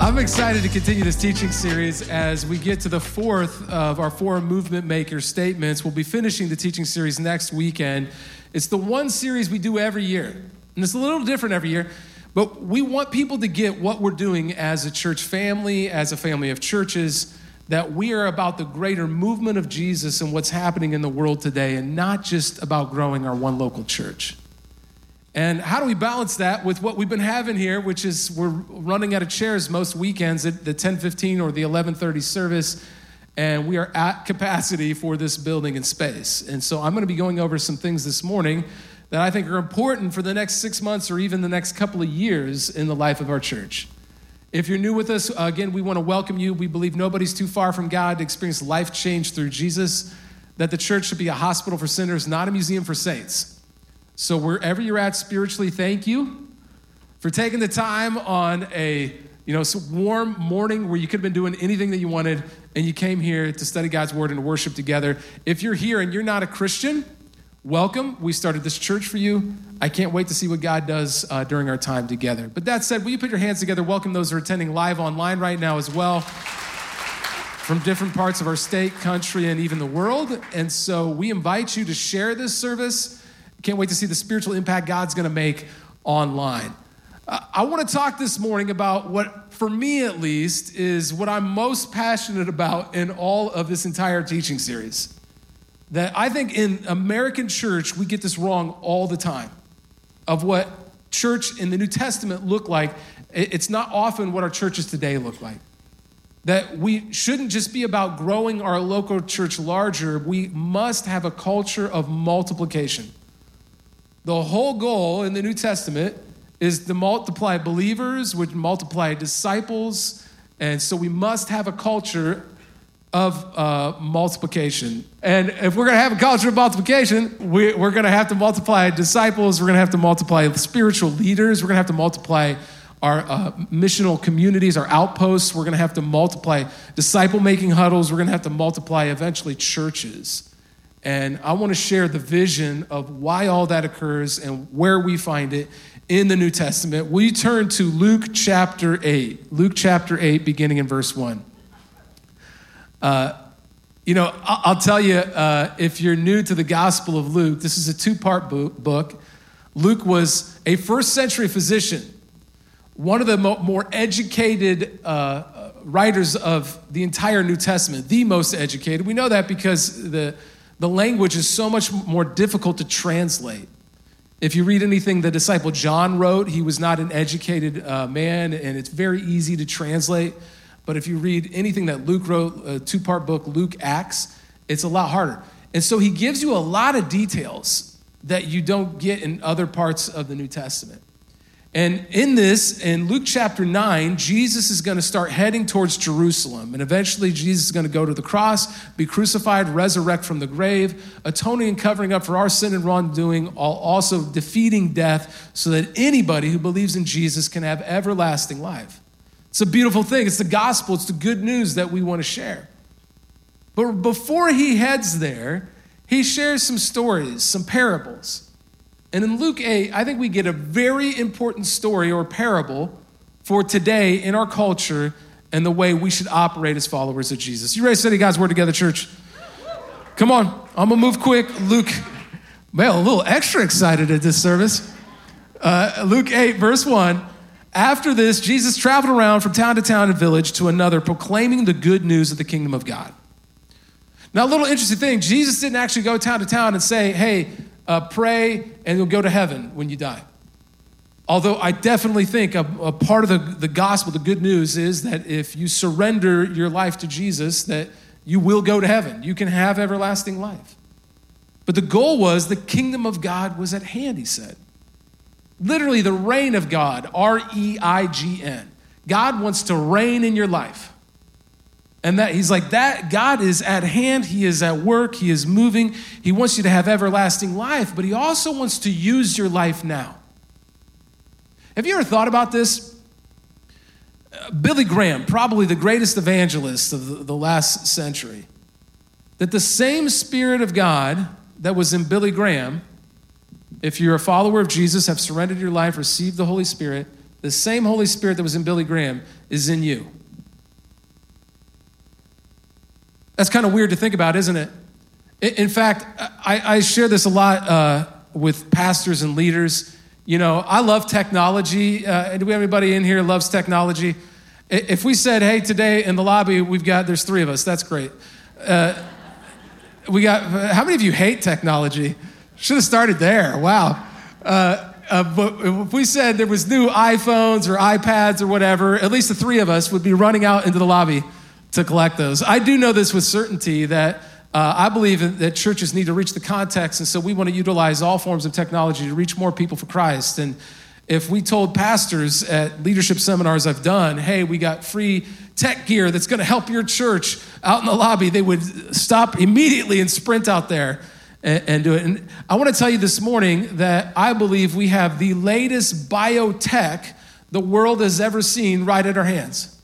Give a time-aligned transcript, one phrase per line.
[0.00, 4.10] I'm excited to continue this teaching series as we get to the fourth of our
[4.10, 5.84] four movement maker statements.
[5.84, 8.08] We'll be finishing the teaching series next weekend.
[8.54, 10.28] It's the one series we do every year,
[10.74, 11.90] and it's a little different every year,
[12.32, 16.16] but we want people to get what we're doing as a church family, as a
[16.16, 17.38] family of churches,
[17.68, 21.42] that we are about the greater movement of Jesus and what's happening in the world
[21.42, 24.38] today, and not just about growing our one local church.
[25.38, 28.48] And how do we balance that with what we've been having here, which is we're
[28.48, 32.84] running out of chairs most weekends at the 10:15 or the 11:30 service,
[33.36, 36.42] and we are at capacity for this building and space.
[36.42, 38.64] And so I'm going to be going over some things this morning
[39.10, 42.02] that I think are important for the next six months or even the next couple
[42.02, 43.86] of years in the life of our church.
[44.50, 46.52] If you're new with us, again, we want to welcome you.
[46.52, 50.12] We believe nobody's too far from God to experience life change through Jesus,
[50.56, 53.57] that the church should be a hospital for sinners, not a museum for saints.
[54.20, 56.48] So, wherever you're at spiritually, thank you
[57.20, 61.32] for taking the time on a you know, warm morning where you could have been
[61.32, 62.42] doing anything that you wanted,
[62.74, 65.18] and you came here to study God's word and worship together.
[65.46, 67.04] If you're here and you're not a Christian,
[67.62, 68.20] welcome.
[68.20, 69.54] We started this church for you.
[69.80, 72.48] I can't wait to see what God does uh, during our time together.
[72.52, 73.84] But that said, will you put your hands together?
[73.84, 78.48] Welcome those who are attending live online right now as well from different parts of
[78.48, 80.44] our state, country, and even the world.
[80.54, 83.17] And so we invite you to share this service
[83.62, 85.66] can't wait to see the spiritual impact God's going to make
[86.04, 86.72] online.
[87.26, 91.28] Uh, I want to talk this morning about what, for me at least, is what
[91.28, 95.18] I'm most passionate about in all of this entire teaching series.
[95.90, 99.50] That I think in American church, we get this wrong all the time
[100.26, 100.68] of what
[101.10, 102.92] church in the New Testament looked like.
[103.32, 105.56] It's not often what our churches today look like.
[106.44, 111.30] That we shouldn't just be about growing our local church larger, we must have a
[111.30, 113.12] culture of multiplication.
[114.28, 116.14] The whole goal in the New Testament
[116.60, 120.28] is to multiply believers, which multiply disciples.
[120.60, 122.44] And so we must have a culture
[123.14, 125.06] of uh, multiplication.
[125.22, 128.28] And if we're going to have a culture of multiplication, we, are going to have
[128.28, 131.86] to multiply disciples, we're going to have to multiply spiritual leaders, we're going to have
[131.86, 132.54] to multiply
[133.02, 138.12] our uh, missional communities, our outposts, we're going to have to multiply disciple making huddles,
[138.12, 140.54] we're going to have to multiply eventually churches.
[141.04, 145.16] And I want to share the vision of why all that occurs and where we
[145.16, 145.68] find it
[146.08, 147.10] in the New Testament.
[147.10, 149.52] We turn to Luke chapter 8.
[149.52, 151.44] Luke chapter 8, beginning in verse 1.
[153.00, 153.32] Uh,
[154.04, 157.76] you know, I'll tell you, uh, if you're new to the Gospel of Luke, this
[157.76, 159.20] is a two part book.
[159.74, 162.02] Luke was a first century physician,
[162.94, 169.06] one of the more educated uh, writers of the entire New Testament, the most educated.
[169.06, 170.34] We know that because the
[170.78, 173.68] the language is so much more difficult to translate.
[174.40, 178.52] If you read anything the disciple John wrote, he was not an educated uh, man,
[178.52, 180.34] and it's very easy to translate.
[180.86, 184.38] But if you read anything that Luke wrote, a two part book, Luke Acts,
[184.68, 185.42] it's a lot harder.
[185.74, 189.66] And so he gives you a lot of details that you don't get in other
[189.66, 191.02] parts of the New Testament.
[191.74, 196.72] And in this, in Luke chapter 9, Jesus is going to start heading towards Jerusalem.
[196.72, 200.46] And eventually, Jesus is going to go to the cross, be crucified, resurrect from the
[200.46, 205.68] grave, atoning and covering up for our sin and wrongdoing, while also defeating death so
[205.70, 209.00] that anybody who believes in Jesus can have everlasting life.
[209.50, 210.26] It's a beautiful thing.
[210.26, 212.68] It's the gospel, it's the good news that we want to share.
[213.74, 215.68] But before he heads there,
[216.06, 218.47] he shares some stories, some parables.
[219.12, 222.98] And in Luke 8, I think we get a very important story or parable
[223.42, 225.14] for today in our culture
[225.50, 227.76] and the way we should operate as followers of Jesus.
[227.76, 229.08] You ready to study God's word together, church?
[230.16, 230.46] Come on,
[230.76, 231.48] I'm gonna move quick.
[231.60, 231.88] Luke,
[232.74, 234.92] well, a little extra excited at this service.
[235.60, 237.24] Uh, Luke 8, verse 1.
[237.72, 241.72] After this, Jesus traveled around from town to town and village to another, proclaiming the
[241.72, 243.14] good news of the kingdom of God.
[244.34, 247.48] Now, a little interesting thing Jesus didn't actually go town to town and say, hey,
[247.88, 250.22] uh, pray, and you'll go to heaven when you die.
[251.26, 255.02] Although I definitely think a, a, part of the, the gospel, the good news is
[255.02, 257.88] that if you surrender your life to Jesus, that
[258.24, 259.22] you will go to heaven.
[259.22, 260.74] You can have everlasting life.
[261.66, 264.56] But the goal was the kingdom of God was at hand, he said.
[265.60, 268.70] Literally, the reign of God, R E I G N.
[269.06, 270.92] God wants to reign in your life.
[272.08, 275.46] And that he's like, that God is at hand, He is at work, He is
[275.46, 275.94] moving.
[276.22, 279.84] He wants you to have everlasting life, but He also wants to use your life
[279.84, 280.16] now.
[281.76, 282.98] Have you ever thought about this?
[284.32, 288.46] Uh, Billy Graham, probably the greatest evangelist of the, the last century,
[289.36, 291.28] that the same Spirit of God
[291.58, 292.80] that was in Billy Graham
[293.82, 297.06] if you're a follower of Jesus, have surrendered your life, received the Holy Spirit,
[297.42, 299.20] the same Holy Spirit that was in Billy Graham
[299.50, 300.08] is in you.
[303.38, 304.68] That's kind of weird to think about, isn't it?
[305.40, 306.04] In fact,
[306.44, 309.96] I, I share this a lot uh, with pastors and leaders.
[310.26, 312.04] You know, I love technology.
[312.04, 314.16] Uh, do we have anybody in here loves technology?
[314.68, 317.84] If we said, hey, today in the lobby, we've got, there's three of us, that's
[317.84, 318.10] great.
[318.60, 319.00] Uh,
[320.08, 320.42] we got,
[320.72, 322.16] how many of you hate technology?
[322.56, 323.56] Should have started there.
[323.56, 324.04] Wow.
[324.44, 329.12] Uh, uh, but if we said there was new iPhones or iPads or whatever, at
[329.12, 331.22] least the three of us would be running out into the lobby
[331.72, 332.42] to collect those.
[332.42, 334.16] I do know this with certainty that
[334.54, 337.54] uh, I believe that churches need to reach the context, and so we want to
[337.54, 340.38] utilize all forms of technology to reach more people for Christ.
[340.38, 340.56] And
[341.06, 345.26] if we told pastors at leadership seminars I've done, hey, we got free
[345.56, 349.40] tech gear that's going to help your church out in the lobby, they would stop
[349.40, 351.00] immediately and sprint out there
[351.42, 352.02] and, and do it.
[352.02, 356.08] And I want to tell you this morning that I believe we have the latest
[356.08, 357.14] biotech
[357.50, 359.77] the world has ever seen right at our hands.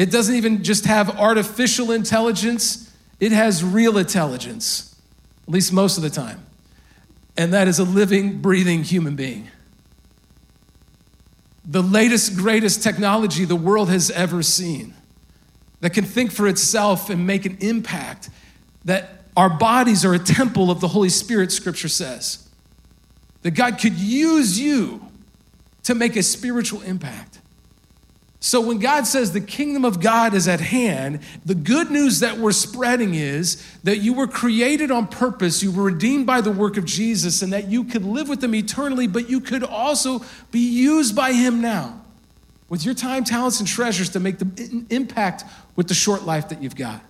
[0.00, 4.98] It doesn't even just have artificial intelligence, it has real intelligence,
[5.46, 6.42] at least most of the time.
[7.36, 9.50] And that is a living, breathing human being.
[11.66, 14.94] The latest, greatest technology the world has ever seen
[15.82, 18.30] that can think for itself and make an impact.
[18.86, 22.48] That our bodies are a temple of the Holy Spirit, scripture says.
[23.42, 25.06] That God could use you
[25.82, 27.39] to make a spiritual impact.
[28.42, 32.38] So when God says the kingdom of God is at hand, the good news that
[32.38, 36.78] we're spreading is that you were created on purpose, you were redeemed by the work
[36.78, 40.60] of Jesus, and that you could live with Him eternally, but you could also be
[40.60, 42.00] used by Him now
[42.70, 45.44] with your time, talents, and treasures to make the impact
[45.76, 47.02] with the short life that you've got.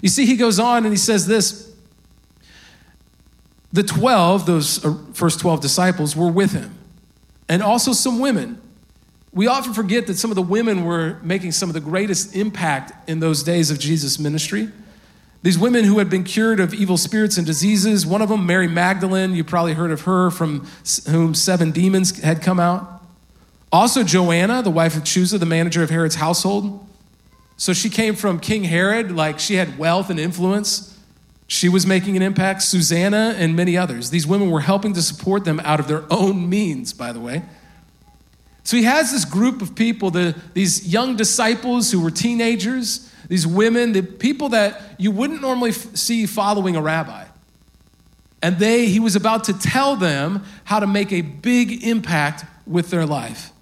[0.00, 1.70] You see, he goes on and he says this
[3.70, 6.78] the 12, those uh, first 12 disciples, were with him,
[7.48, 8.58] and also some women
[9.32, 13.08] we often forget that some of the women were making some of the greatest impact
[13.08, 14.68] in those days of Jesus' ministry.
[15.42, 18.66] These women who had been cured of evil spirits and diseases, one of them, Mary
[18.66, 20.66] Magdalene, you probably heard of her, from
[21.08, 23.02] whom seven demons had come out.
[23.70, 26.84] Also, Joanna, the wife of Chuza, the manager of Herod's household.
[27.56, 30.98] So she came from King Herod, like she had wealth and influence.
[31.46, 32.62] She was making an impact.
[32.62, 34.10] Susanna and many others.
[34.10, 37.42] These women were helping to support them out of their own means, by the way.
[38.68, 43.46] So he has this group of people, the, these young disciples who were teenagers, these
[43.46, 47.24] women, the people that you wouldn't normally f- see following a rabbi.
[48.42, 52.90] And they, he was about to tell them how to make a big impact with
[52.90, 53.52] their life.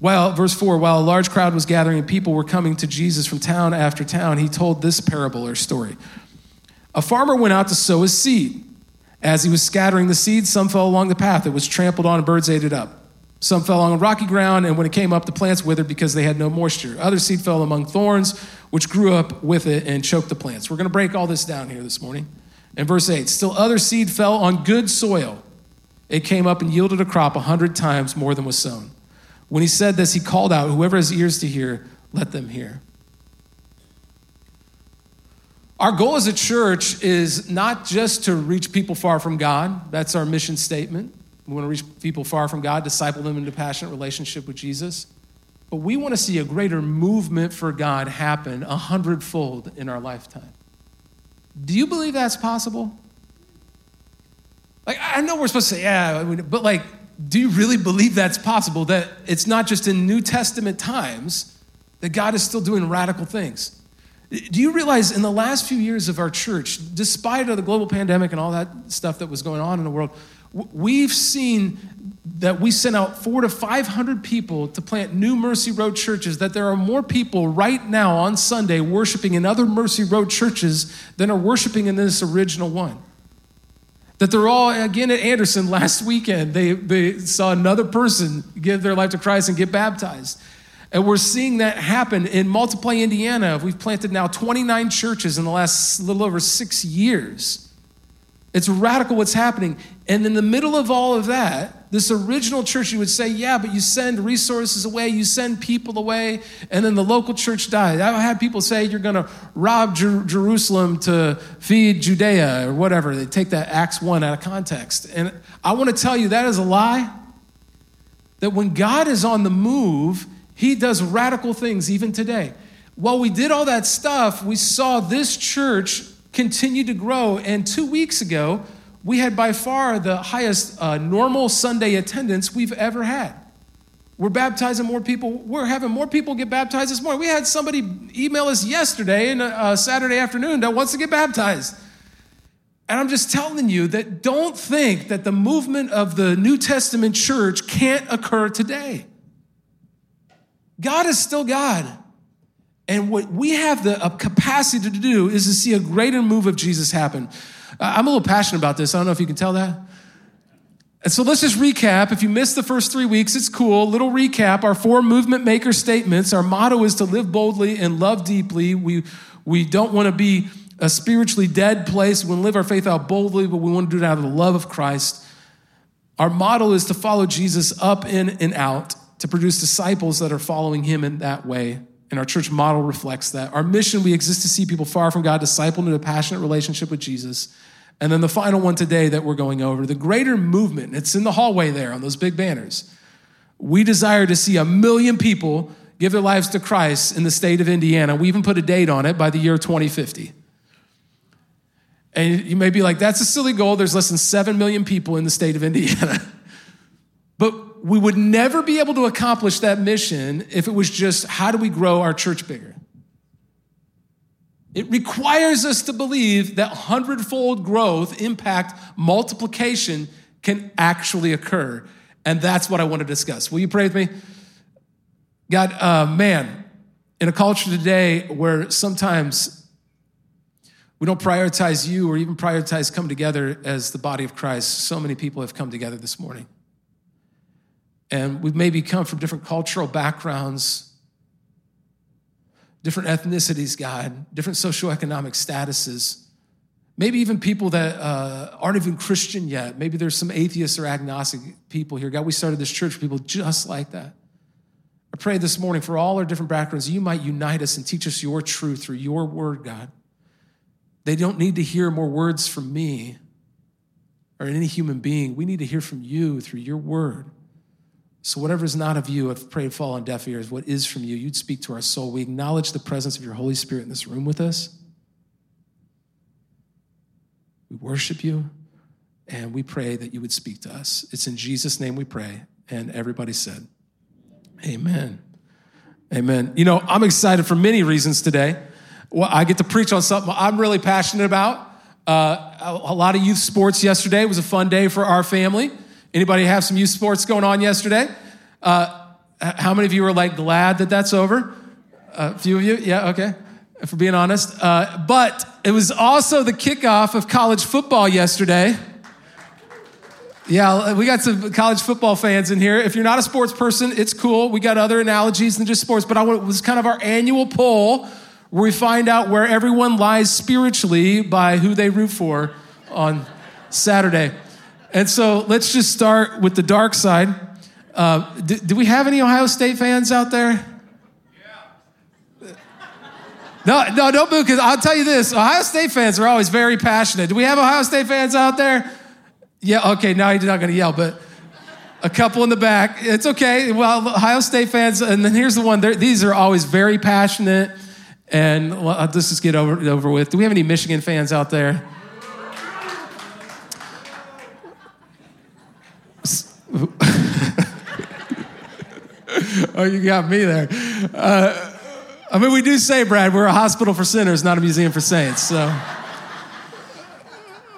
[0.00, 3.26] Well, verse 4, while a large crowd was gathering and people were coming to Jesus
[3.26, 5.96] from town after town, he told this parable or story.
[6.94, 8.62] A farmer went out to sow his seed.
[9.24, 11.46] As he was scattering the seed, some fell along the path.
[11.46, 13.01] It was trampled on, and birds ate it up.
[13.42, 16.22] Some fell on rocky ground, and when it came up, the plants withered because they
[16.22, 16.96] had no moisture.
[17.00, 18.38] Other seed fell among thorns,
[18.70, 20.70] which grew up with it and choked the plants.
[20.70, 22.28] We're going to break all this down here this morning.
[22.76, 25.42] In verse 8, still other seed fell on good soil.
[26.08, 28.92] It came up and yielded a crop a hundred times more than was sown.
[29.48, 32.80] When he said this, he called out, Whoever has ears to hear, let them hear.
[35.80, 40.14] Our goal as a church is not just to reach people far from God, that's
[40.14, 41.12] our mission statement.
[41.46, 45.06] We want to reach people far from God, disciple them into passionate relationship with Jesus.
[45.70, 50.00] But we want to see a greater movement for God happen a hundredfold in our
[50.00, 50.52] lifetime.
[51.64, 52.96] Do you believe that's possible?
[54.86, 56.82] Like, I know we're supposed to say, yeah, but like,
[57.28, 58.84] do you really believe that's possible?
[58.86, 61.58] That it's not just in New Testament times
[62.00, 63.80] that God is still doing radical things?
[64.30, 67.86] Do you realize in the last few years of our church, despite of the global
[67.86, 70.10] pandemic and all that stuff that was going on in the world,
[70.52, 71.78] We've seen
[72.38, 76.52] that we sent out four to 500 people to plant new Mercy Road churches, that
[76.52, 81.30] there are more people right now on Sunday worshiping in other Mercy Road churches than
[81.30, 82.98] are worshiping in this original one.
[84.18, 88.94] That they're all, again, at Anderson last weekend, they, they saw another person give their
[88.94, 90.40] life to Christ and get baptized.
[90.92, 93.58] And we're seeing that happen in Multiply, Indiana.
[93.62, 97.72] We've planted now 29 churches in the last little over six years.
[98.52, 99.78] It's radical what's happening.
[100.08, 103.58] And in the middle of all of that, this original church, you would say, yeah,
[103.58, 106.40] but you send resources away, you send people away,
[106.70, 108.00] and then the local church dies.
[108.00, 113.14] I've had people say you're going to rob Jer- Jerusalem to feed Judea or whatever.
[113.14, 115.06] They take that Acts 1 out of context.
[115.14, 115.32] And
[115.62, 117.14] I want to tell you that is a lie.
[118.40, 122.54] That when God is on the move, he does radical things even today.
[122.96, 127.38] While we did all that stuff, we saw this church continue to grow.
[127.38, 128.64] And two weeks ago,
[129.04, 133.34] we had by far the highest uh, normal Sunday attendance we've ever had.
[134.18, 135.32] We're baptizing more people.
[135.32, 137.20] We're having more people get baptized this morning.
[137.20, 137.82] We had somebody
[138.16, 141.74] email us yesterday and uh, Saturday afternoon that wants to get baptized.
[142.88, 147.16] And I'm just telling you that don't think that the movement of the New Testament
[147.16, 149.06] church can't occur today.
[150.80, 151.86] God is still God.
[152.86, 156.56] And what we have the capacity to do is to see a greater move of
[156.56, 157.28] Jesus happen.
[157.80, 158.94] I'm a little passionate about this.
[158.94, 159.80] I don't know if you can tell that.
[161.04, 162.12] And so let's just recap.
[162.12, 163.88] If you missed the first three weeks, it's cool.
[163.88, 164.62] Little recap.
[164.62, 166.32] Our four movement maker statements.
[166.32, 168.74] Our motto is to live boldly and love deeply.
[168.76, 169.02] We,
[169.44, 170.46] we don't want to be
[170.78, 172.24] a spiritually dead place.
[172.24, 174.18] We want to live our faith out boldly, but we want to do it out
[174.18, 175.24] of the love of Christ.
[176.18, 180.38] Our model is to follow Jesus up, in, and out, to produce disciples that are
[180.38, 181.80] following him in that way.
[182.12, 183.54] And our church model reflects that.
[183.54, 186.90] Our mission, we exist to see people far from God, discipled into a passionate relationship
[186.90, 187.48] with Jesus.
[188.02, 190.94] And then the final one today that we're going over, the greater movement.
[190.94, 192.94] It's in the hallway there on those big banners.
[193.58, 197.62] We desire to see a million people give their lives to Christ in the state
[197.62, 198.14] of Indiana.
[198.14, 200.32] We even put a date on it by the year 2050.
[202.12, 203.76] And you may be like, that's a silly goal.
[203.76, 206.20] There's less than 7 million people in the state of Indiana.
[207.38, 211.50] but we would never be able to accomplish that mission if it was just how
[211.50, 212.76] do we grow our church bigger?
[214.74, 220.08] It requires us to believe that hundredfold growth, impact, multiplication
[220.42, 221.84] can actually occur.
[222.24, 223.50] And that's what I want to discuss.
[223.50, 224.08] Will you pray with me?
[225.50, 226.64] God, uh, man,
[227.20, 229.66] in a culture today where sometimes
[230.98, 234.84] we don't prioritize you or even prioritize come together as the body of Christ.
[234.84, 236.46] So many people have come together this morning.
[238.12, 240.92] And we've maybe come from different cultural backgrounds,
[242.82, 246.22] different ethnicities, God, different socioeconomic statuses.
[246.98, 249.78] Maybe even people that uh, aren't even Christian yet.
[249.78, 251.40] Maybe there's some atheists or agnostic
[251.70, 252.10] people here.
[252.10, 254.14] God, we started this church for people just like that.
[255.14, 258.06] I pray this morning for all our different backgrounds, you might unite us and teach
[258.06, 259.90] us your truth through your word, God.
[261.04, 263.16] They don't need to hear more words from me
[264.38, 265.34] or any human being.
[265.34, 267.30] We need to hear from you through your word.
[268.22, 270.50] So, whatever is not of you, I've prayed fall on deaf ears.
[270.50, 272.12] What is from you, you'd speak to our soul.
[272.12, 274.76] We acknowledge the presence of your Holy Spirit in this room with us.
[277.68, 278.50] We worship you,
[279.26, 281.04] and we pray that you would speak to us.
[281.10, 282.44] It's in Jesus' name we pray.
[282.70, 283.66] And everybody said,
[284.64, 285.20] Amen.
[286.14, 286.52] Amen.
[286.54, 288.56] You know, I'm excited for many reasons today
[289.12, 291.68] well, I get to preach on something I'm really passionate about.
[292.06, 294.22] Uh, a, a lot of youth sports yesterday.
[294.22, 295.70] It was a fun day for our family.
[296.14, 298.06] Anybody have some youth sports going on yesterday?
[298.62, 299.06] Uh,
[299.40, 301.54] how many of you are like glad that that's over?
[302.12, 302.76] A few of you?
[302.76, 303.34] Yeah, okay.
[303.86, 304.62] For being honest.
[304.62, 308.76] Uh, but it was also the kickoff of college football yesterday.
[310.48, 312.76] Yeah, we got some college football fans in here.
[312.76, 314.50] If you're not a sports person, it's cool.
[314.50, 317.46] We got other analogies than just sports, but I it was kind of our annual
[317.46, 318.06] poll
[318.50, 322.52] where we find out where everyone lies spiritually by who they root for
[322.90, 323.24] on
[323.70, 324.32] Saturday.
[324.92, 327.28] And so let's just start with the dark side.
[327.94, 330.64] Uh, do, do, we have any Ohio State fans out there?
[332.42, 332.52] Yeah.
[333.66, 336.76] No, no, don't boo, because I'll tell you this Ohio State fans are always very
[336.76, 337.28] passionate.
[337.28, 338.90] Do we have Ohio State fans out there?
[339.60, 341.20] Yeah, okay, now you're not going to yell, but
[342.02, 342.98] a couple in the back.
[343.00, 343.72] It's okay.
[343.72, 347.70] Well, Ohio State fans, and then here's the one these are always very passionate.
[348.28, 350.30] And let's just get over, over with.
[350.30, 351.86] Do we have any Michigan fans out there?
[359.74, 360.68] Oh, you got me there.
[361.14, 361.78] Uh,
[362.30, 365.00] I mean, we do say, Brad, we're a hospital for sinners, not a museum for
[365.00, 365.42] saints.
[365.42, 365.78] So,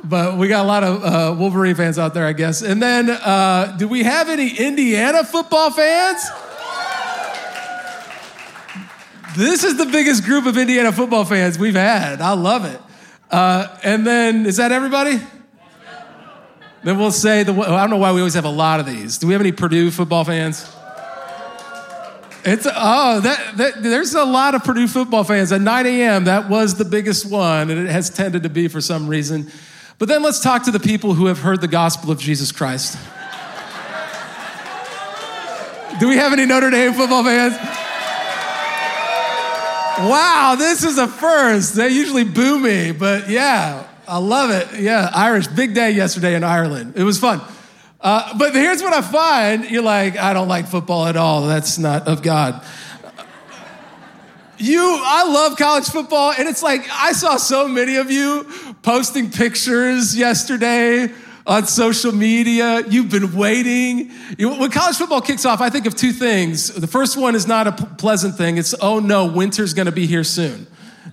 [0.04, 2.62] but we got a lot of uh, Wolverine fans out there, I guess.
[2.62, 6.24] And then, uh, do we have any Indiana football fans?
[9.36, 12.20] This is the biggest group of Indiana football fans we've had.
[12.20, 12.80] I love it.
[13.32, 15.18] Uh, and then, is that everybody?
[16.84, 17.54] Then we'll say the.
[17.54, 19.18] I don't know why we always have a lot of these.
[19.18, 20.70] Do we have any Purdue football fans?
[22.46, 26.24] It's oh that, that there's a lot of Purdue football fans at 9 a.m.
[26.24, 29.50] That was the biggest one, and it has tended to be for some reason.
[29.98, 32.98] But then let's talk to the people who have heard the gospel of Jesus Christ.
[35.98, 37.56] Do we have any Notre Dame football fans?
[39.96, 41.76] Wow, this is a first.
[41.76, 44.80] They usually boo me, but yeah, I love it.
[44.80, 46.94] Yeah, Irish, big day yesterday in Ireland.
[46.96, 47.40] It was fun.
[48.00, 51.46] Uh, but here's what I find you're like, I don't like football at all.
[51.46, 52.62] That's not of God.
[54.58, 58.46] You, I love college football, and it's like I saw so many of you
[58.82, 61.12] posting pictures yesterday
[61.46, 62.82] on social media.
[62.88, 64.11] You've been waiting.
[64.38, 66.68] When college football kicks off, I think of two things.
[66.68, 68.58] The first one is not a pleasant thing.
[68.58, 70.66] It's, oh no, winter's gonna be here soon.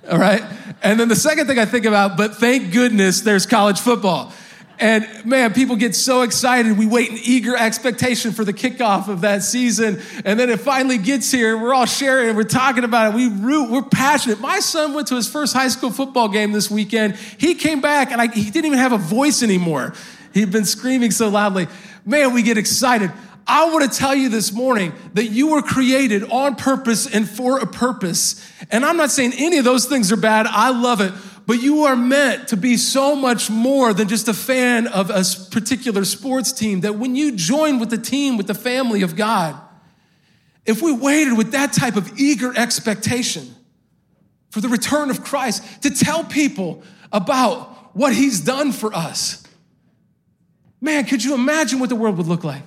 [0.10, 0.44] All right?
[0.82, 4.34] And then the second thing I think about, but thank goodness there's college football.
[4.80, 6.76] And man, people get so excited.
[6.76, 10.02] We wait in eager expectation for the kickoff of that season.
[10.26, 11.56] And then it finally gets here.
[11.56, 13.16] We're all sharing and we're talking about it.
[13.16, 14.40] We root, we're passionate.
[14.40, 17.16] My son went to his first high school football game this weekend.
[17.16, 19.94] He came back and I, he didn't even have a voice anymore.
[20.34, 21.68] He'd been screaming so loudly.
[22.04, 23.12] Man, we get excited.
[23.52, 27.60] I want to tell you this morning that you were created on purpose and for
[27.60, 28.42] a purpose.
[28.72, 30.48] And I'm not saying any of those things are bad.
[30.48, 31.12] I love it.
[31.46, 35.24] But you are meant to be so much more than just a fan of a
[35.52, 36.82] particular sports team.
[36.82, 39.60] That when you join with the team, with the family of God,
[40.66, 43.54] if we waited with that type of eager expectation
[44.50, 49.46] for the return of Christ, to tell people about what he's done for us,
[50.82, 52.64] Man, could you imagine what the world would look like?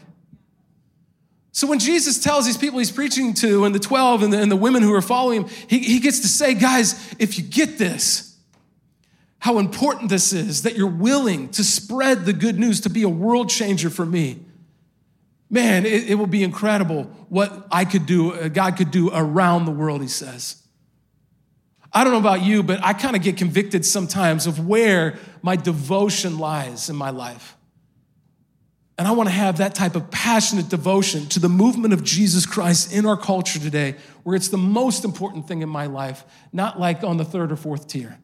[1.55, 4.51] So when Jesus tells these people he's preaching to, and the 12 and the, and
[4.51, 7.79] the women who are following him, he, he gets to say, guys, if you get
[7.79, 8.37] this,
[9.39, 13.09] how important this is that you're willing to spread the good news to be a
[13.09, 14.41] world changer for me.
[15.49, 19.67] Man, it, it will be incredible what I could do, uh, God could do around
[19.67, 20.61] the world, he says.
[21.93, 25.55] I don't know about you, but I kind of get convicted sometimes of where my
[25.55, 27.57] devotion lies in my life.
[28.97, 32.47] And I want to have that type of passionate devotion to the movement of Jesus
[32.47, 36.79] Christ in our culture today, where it's the most important thing in my life, not
[36.79, 38.19] like on the third or fourth tier.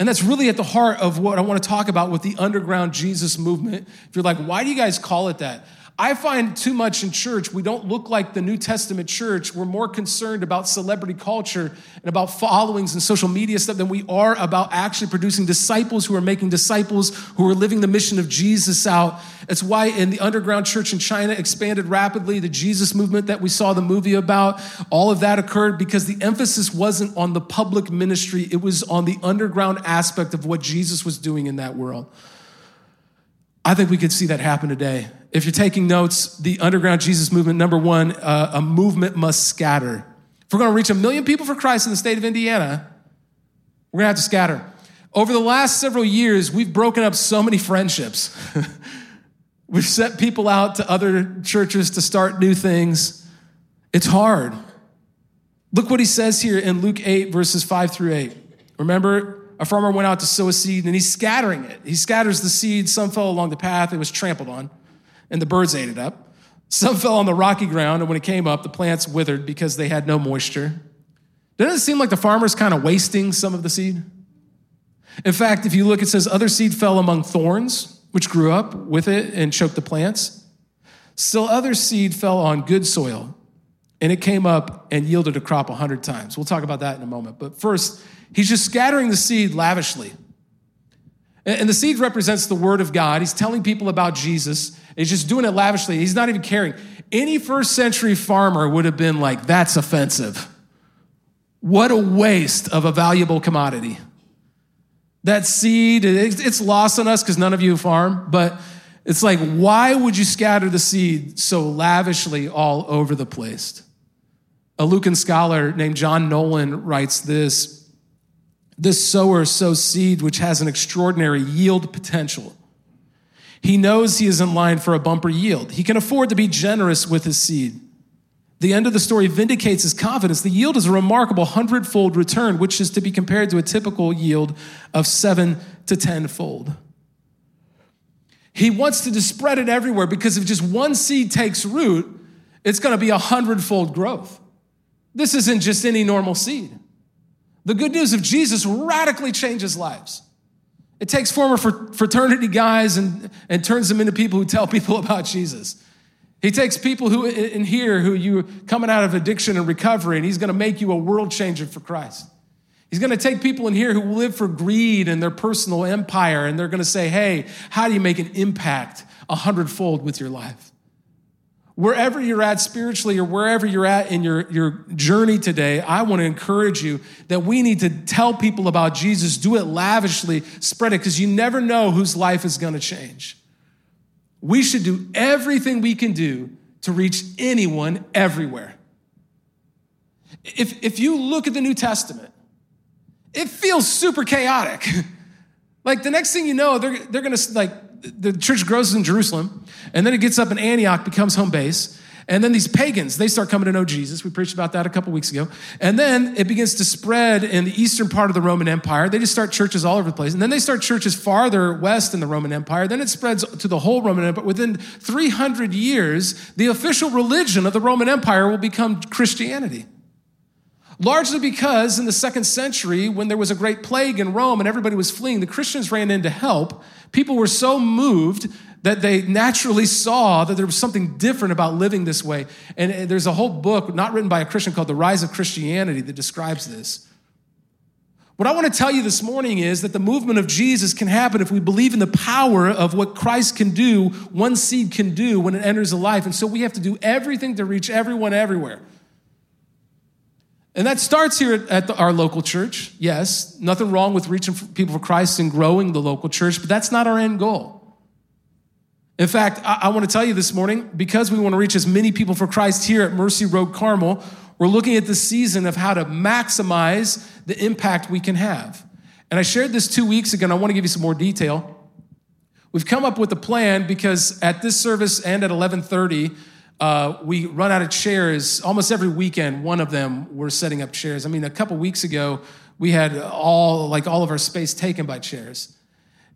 [0.00, 2.34] And that's really at the heart of what I want to talk about with the
[2.38, 3.86] underground Jesus movement.
[4.08, 5.64] If you're like, why do you guys call it that?
[5.98, 9.54] I find too much in church, we don't look like the New Testament church.
[9.54, 14.02] We're more concerned about celebrity culture and about followings and social media stuff than we
[14.08, 18.28] are about actually producing disciples who are making disciples who are living the mission of
[18.28, 19.20] Jesus out.
[19.50, 23.50] It's why in the underground church in China expanded rapidly, the Jesus movement that we
[23.50, 27.90] saw the movie about, all of that occurred because the emphasis wasn't on the public
[27.90, 32.10] ministry, it was on the underground aspect of what Jesus was doing in that world.
[33.62, 35.08] I think we could see that happen today.
[35.32, 40.06] If you're taking notes, the underground Jesus movement, number one, uh, a movement must scatter.
[40.46, 42.88] If we're going to reach a million people for Christ in the state of Indiana,
[43.90, 44.64] we're going to have to scatter.
[45.14, 48.36] Over the last several years, we've broken up so many friendships.
[49.68, 53.26] we've sent people out to other churches to start new things.
[53.92, 54.54] It's hard.
[55.72, 58.36] Look what he says here in Luke 8, verses 5 through 8.
[58.78, 61.80] Remember, a farmer went out to sow a seed and he's scattering it.
[61.84, 62.88] He scatters the seed.
[62.88, 64.70] Some fell along the path, it was trampled on,
[65.32, 66.32] and the birds ate it up.
[66.68, 69.76] Some fell on the rocky ground, and when it came up, the plants withered because
[69.76, 70.80] they had no moisture.
[71.56, 74.02] Doesn't it seem like the farmer's kind of wasting some of the seed?
[75.24, 78.74] In fact, if you look, it says other seed fell among thorns, which grew up
[78.74, 80.44] with it and choked the plants.
[81.16, 83.36] Still, other seed fell on good soil,
[84.00, 86.36] and it came up and yielded a crop a hundred times.
[86.36, 87.38] We'll talk about that in a moment.
[87.38, 88.02] But first,
[88.34, 90.12] He's just scattering the seed lavishly.
[91.44, 93.20] And the seed represents the word of God.
[93.20, 94.78] He's telling people about Jesus.
[94.96, 95.98] He's just doing it lavishly.
[95.98, 96.74] He's not even caring.
[97.10, 100.48] Any first century farmer would have been like, that's offensive.
[101.60, 103.98] What a waste of a valuable commodity.
[105.24, 108.60] That seed, it's lost on us because none of you farm, but
[109.04, 113.82] it's like, why would you scatter the seed so lavishly all over the place?
[114.78, 117.81] A Lucan scholar named John Nolland writes this
[118.78, 122.56] this sower sows seed which has an extraordinary yield potential.
[123.60, 125.72] He knows he is in line for a bumper yield.
[125.72, 127.78] He can afford to be generous with his seed.
[128.58, 130.40] The end of the story vindicates his confidence.
[130.40, 134.12] The yield is a remarkable hundredfold return, which is to be compared to a typical
[134.12, 134.56] yield
[134.94, 136.72] of seven to tenfold.
[138.52, 142.20] He wants to spread it everywhere because if just one seed takes root,
[142.64, 144.40] it's going to be a hundredfold growth.
[145.14, 146.70] This isn't just any normal seed.
[147.64, 150.22] The good news of Jesus radically changes lives.
[150.98, 155.24] It takes former fraternity guys and, and turns them into people who tell people about
[155.24, 155.82] Jesus.
[156.40, 160.24] He takes people who in here who you coming out of addiction and recovery, and
[160.24, 162.28] he's going to make you a world changer for Christ.
[162.90, 166.46] He's going to take people in here who live for greed and their personal empire,
[166.46, 170.18] and they're going to say, "Hey, how do you make an impact a hundredfold with
[170.18, 170.71] your life?"
[171.74, 176.20] Wherever you're at spiritually or wherever you're at in your, your journey today, I want
[176.20, 180.92] to encourage you that we need to tell people about Jesus, do it lavishly, spread
[180.92, 183.38] it, because you never know whose life is going to change.
[184.42, 186.50] We should do everything we can do
[186.82, 188.74] to reach anyone everywhere.
[190.44, 192.32] If, if you look at the New Testament,
[193.32, 194.86] it feels super chaotic.
[195.84, 199.64] like the next thing you know, they're, they're gonna, like, the church grows in Jerusalem,
[199.94, 201.98] and then it gets up in Antioch, becomes home base.
[202.28, 204.22] And then these pagans, they start coming to know Jesus.
[204.22, 205.48] We preached about that a couple weeks ago.
[205.80, 209.08] And then it begins to spread in the eastern part of the Roman Empire.
[209.08, 210.32] They just start churches all over the place.
[210.32, 212.86] And then they start churches farther west in the Roman Empire.
[212.86, 214.44] Then it spreads to the whole Roman Empire.
[214.44, 219.86] Within 300 years, the official religion of the Roman Empire will become Christianity.
[221.02, 224.68] Largely because in the second century, when there was a great plague in Rome and
[224.68, 226.84] everybody was fleeing, the Christians ran in to help.
[227.10, 228.48] People were so moved
[228.82, 232.46] that they naturally saw that there was something different about living this way.
[232.76, 236.02] And there's a whole book, not written by a Christian, called The Rise of Christianity
[236.02, 237.08] that describes this.
[238.36, 241.08] What I want to tell you this morning is that the movement of Jesus can
[241.08, 245.14] happen if we believe in the power of what Christ can do, one seed can
[245.14, 246.26] do when it enters a life.
[246.26, 248.80] And so we have to do everything to reach everyone everywhere.
[250.74, 252.92] And that starts here at the, our local church.
[252.98, 256.90] Yes, nothing wrong with reaching people for Christ and growing the local church, but that's
[256.90, 257.82] not our end goal.
[259.18, 261.76] In fact, I, I want to tell you this morning, because we want to reach
[261.76, 264.24] as many people for Christ here at Mercy Road Carmel,
[264.58, 268.86] we're looking at the season of how to maximize the impact we can have.
[269.30, 271.14] And I shared this two weeks ago, and I want to give you some more
[271.14, 271.78] detail.
[272.72, 276.30] We've come up with a plan because at this service and at 1130,
[276.82, 279.62] uh, we run out of chairs almost every weekend.
[279.62, 281.24] One of them, we're setting up chairs.
[281.24, 282.40] I mean, a couple weeks ago,
[282.76, 285.76] we had all like all of our space taken by chairs.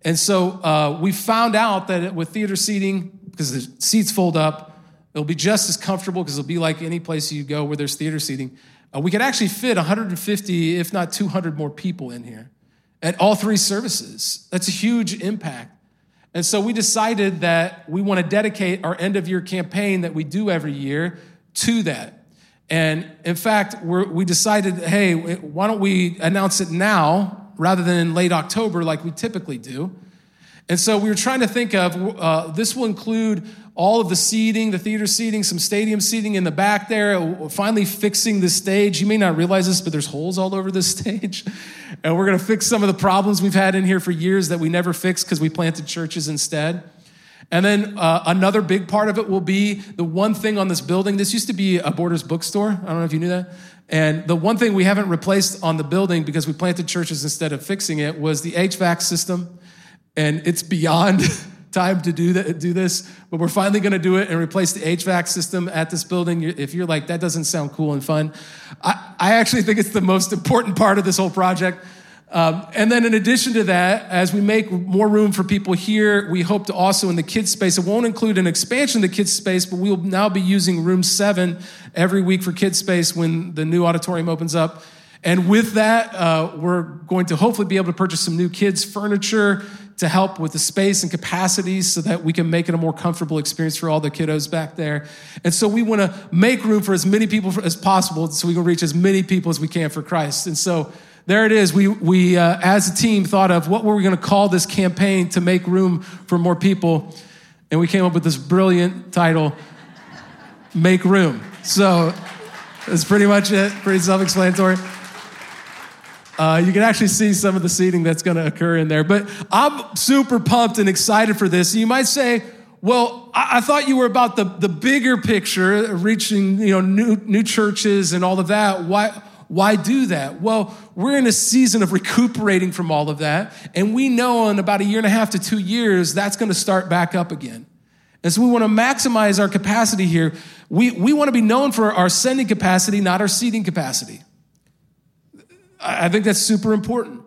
[0.03, 4.79] And so uh, we found out that with theater seating, because the seats fold up,
[5.15, 7.97] it'll be just as comfortable because it'll be like any place you go where there's
[7.97, 8.57] theater seating.
[8.95, 12.53] Uh, we could actually fit 150, if not 200 more people in here
[13.03, 14.47] at all three services.
[14.53, 15.76] That's a huge impact.
[16.37, 20.13] And so we decided that we want to dedicate our end of year campaign that
[20.13, 21.19] we do every year
[21.55, 22.27] to that.
[22.69, 28.15] And in fact, we decided, hey, why don't we announce it now rather than in
[28.15, 29.91] late October like we typically do?
[30.69, 34.17] And so we were trying to think of uh, this will include all of the
[34.17, 39.03] seating, the theater seating, some stadium seating in the back there, finally fixing the stage.
[39.03, 41.45] You may not realize this, but there's holes all over this stage.
[42.03, 44.49] And we're going to fix some of the problems we've had in here for years
[44.49, 46.85] that we never fixed because we planted churches instead.
[47.51, 50.81] And then uh, another big part of it will be the one thing on this
[50.81, 51.19] building.
[51.19, 52.71] This used to be a Borders bookstore.
[52.71, 53.51] I don't know if you knew that.
[53.91, 57.53] And the one thing we haven't replaced on the building because we planted churches instead
[57.53, 59.59] of fixing it was the HVAC system.
[60.17, 61.21] And it's beyond
[61.77, 64.73] time to do that, do this, but we're finally going to do it and replace
[64.73, 66.43] the HVAC system at this building.
[66.43, 68.33] If you're like that doesn't sound cool and fun,
[68.83, 71.85] I, I actually think it's the most important part of this whole project.
[72.33, 76.31] Um, and then in addition to that, as we make more room for people here,
[76.31, 77.77] we hope to also in the kids space.
[77.77, 81.03] It won't include an expansion of the kids space, but we'll now be using room
[81.03, 81.59] seven
[81.95, 84.83] every week for kids space when the new auditorium opens up.
[85.23, 88.83] And with that, uh, we're going to hopefully be able to purchase some new kids
[88.85, 89.65] furniture
[89.99, 92.93] to help with the space and capacity so that we can make it a more
[92.93, 95.07] comfortable experience for all the kiddos back there.
[95.43, 98.55] And so we want to make room for as many people as possible so we
[98.55, 100.47] can reach as many people as we can for Christ.
[100.47, 100.93] And so
[101.25, 101.73] there it is.
[101.73, 104.67] We, we uh, as a team, thought of what were we going to call this
[104.67, 107.15] campaign to make room for more people.
[107.71, 109.55] And we came up with this brilliant title,
[110.75, 111.43] Make Room.
[111.65, 112.13] So
[112.87, 114.77] that's pretty much it, pretty self explanatory.
[116.39, 119.05] Uh, you can actually see some of the seating that's going to occur in there.
[119.05, 121.75] But I'm super pumped and excited for this.
[121.75, 122.43] You might say,
[122.83, 127.17] well, I, I thought you were about the, the bigger picture, reaching you know new,
[127.17, 128.85] new churches and all of that.
[128.85, 129.11] Why,
[129.49, 130.41] why do that?
[130.43, 133.53] Well, we're in a season of recuperating from all of that.
[133.75, 136.49] And we know in about a year and a half to two years, that's going
[136.51, 137.67] to start back up again.
[138.23, 140.33] And so we want to maximize our capacity here.
[140.69, 144.21] We, we want to be known for our sending capacity, not our seating capacity.
[145.87, 147.23] I think that's super important.